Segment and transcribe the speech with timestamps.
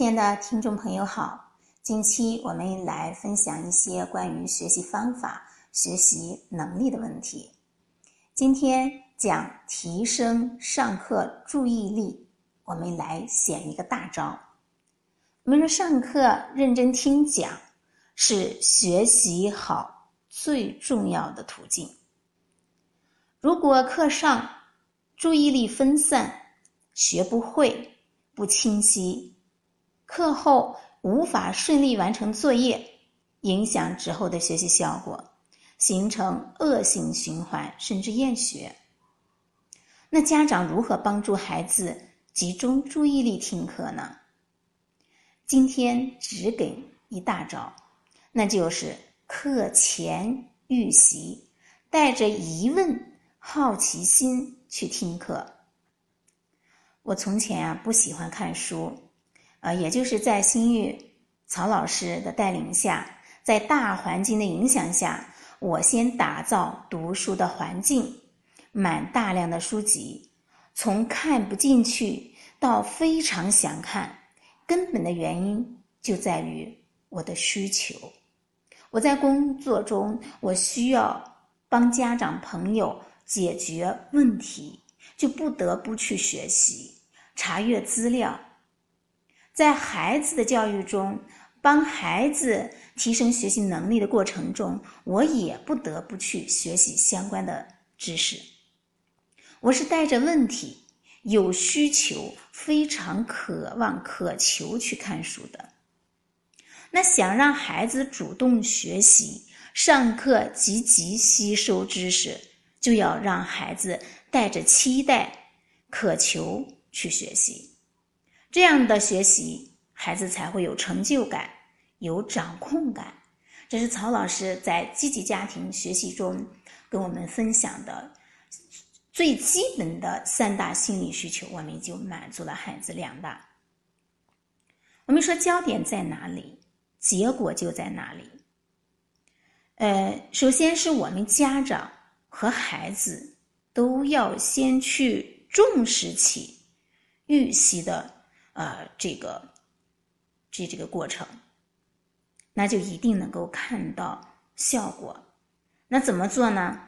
[0.00, 1.52] 亲爱的听众朋友好，
[1.82, 7.50] 近期我们来分享一些关于学习方法、学习能力的问题。
[8.32, 12.26] 今天讲提升上课注意力，
[12.64, 14.40] 我们来显一个大招。
[15.42, 17.52] 我们说上课认真听讲
[18.14, 21.86] 是学习好最重要的途径。
[23.42, 24.48] 如果课上
[25.14, 26.32] 注意力分散，
[26.94, 27.98] 学不会，
[28.34, 29.36] 不清晰。
[30.12, 32.84] 课后无法顺利完成作业，
[33.42, 35.22] 影响之后的学习效果，
[35.78, 38.74] 形成恶性循环，甚至厌学。
[40.08, 41.96] 那家长如何帮助孩子
[42.32, 44.16] 集中注意力听课呢？
[45.46, 46.76] 今天只给
[47.08, 47.72] 一大招，
[48.32, 48.96] 那就是
[49.28, 51.48] 课前预习，
[51.88, 55.46] 带着疑问、好奇心去听课。
[57.04, 58.92] 我从前啊不喜欢看书。
[59.60, 60.98] 呃，也就是在新玉
[61.46, 63.06] 曹老师的带领下，
[63.42, 65.22] 在大环境的影响下，
[65.58, 68.10] 我先打造读书的环境，
[68.72, 70.30] 满大量的书籍，
[70.74, 74.10] 从看不进去到非常想看，
[74.66, 76.72] 根本的原因就在于
[77.08, 77.94] 我的需求。
[78.90, 81.22] 我在工作中，我需要
[81.68, 84.80] 帮家长朋友解决问题，
[85.16, 86.94] 就不得不去学习、
[87.36, 88.38] 查阅资料。
[89.60, 91.20] 在孩子的教育中，
[91.60, 98.40] 帮孩子提升学习能力的过程中，我也不得不去学习相关的知识。
[99.60, 100.78] 我是带着问题、
[101.24, 105.68] 有需求、非常渴望、渴求去看书的。
[106.90, 112.34] 那想让孩子主动学习、上课积极吸收知识，
[112.80, 115.50] 就要让孩子带着期待、
[115.90, 117.66] 渴求去学习。
[118.50, 121.48] 这样的学习，孩子才会有成就感、
[121.98, 123.14] 有掌控感。
[123.68, 126.44] 这是曹老师在积极家庭学习中
[126.88, 128.12] 跟我们分享的
[129.12, 133.40] 最基本的三大心理需求，我们就满足了孩子两大。
[135.06, 136.58] 我们说焦点在哪里，
[136.98, 138.28] 结果就在哪里。
[139.76, 141.88] 呃，首先是我们家长
[142.28, 143.36] 和孩子
[143.72, 146.58] 都要先去重视起
[147.26, 148.19] 预习的。
[148.52, 149.42] 呃，这个
[150.50, 151.26] 这这个过程，
[152.52, 155.24] 那就一定能够看到效果。
[155.88, 156.80] 那怎么做呢？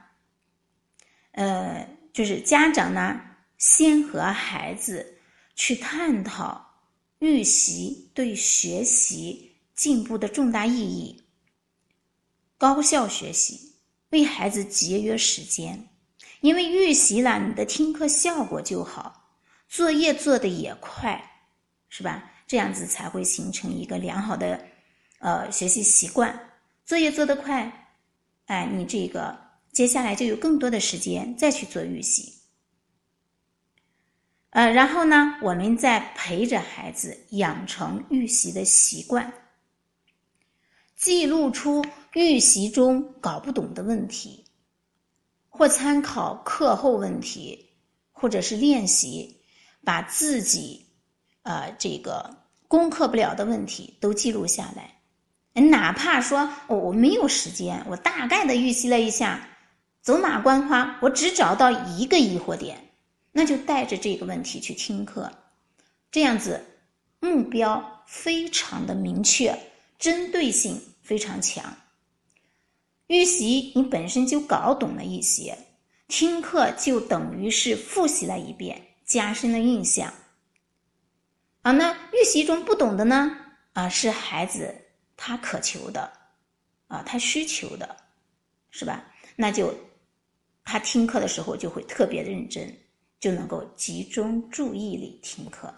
[1.32, 3.20] 呃，就是家长呢，
[3.56, 5.18] 先和孩子
[5.54, 6.84] 去探讨
[7.20, 11.24] 预习对学习进步的重大意义，
[12.58, 13.76] 高效学习，
[14.10, 15.88] 为孩子节约时间。
[16.40, 19.30] 因为预习了，你的听课效果就好，
[19.68, 21.31] 作业做的也快。
[21.94, 22.24] 是吧？
[22.46, 24.58] 这样子才会形成一个良好的，
[25.18, 26.48] 呃，学习习惯。
[26.86, 27.70] 作业做得快，
[28.46, 29.38] 哎，你这个
[29.72, 32.32] 接下来就有更多的时间再去做预习。
[34.48, 39.30] 呃，然后呢，我们再陪着孩子养成预习的习惯，
[40.96, 44.42] 记录出预习中搞不懂的问题，
[45.50, 47.68] 或参考课后问题，
[48.12, 49.42] 或者是练习，
[49.84, 50.86] 把自己。
[51.42, 52.36] 呃，这个
[52.68, 55.00] 攻克不了的问题都记录下来，
[55.60, 59.48] 哪怕说我我没有时间，我大概的预习了一下，
[60.00, 62.78] 走马观花，我只找到一个疑惑点，
[63.32, 65.30] 那就带着这个问题去听课，
[66.10, 66.64] 这样子
[67.20, 69.58] 目标非常的明确，
[69.98, 71.64] 针对性非常强。
[73.08, 75.58] 预习你本身就搞懂了一些，
[76.08, 80.12] 听课就等于是复习了一遍，加深了印象。
[81.62, 83.36] 啊，那预习中不懂的呢？
[83.72, 84.74] 啊，是孩子
[85.16, 86.12] 他渴求的，
[86.88, 87.96] 啊，他需求的，
[88.70, 89.04] 是吧？
[89.36, 89.72] 那就
[90.64, 92.76] 他听课的时候就会特别认真，
[93.18, 95.72] 就能够集中注意力听课。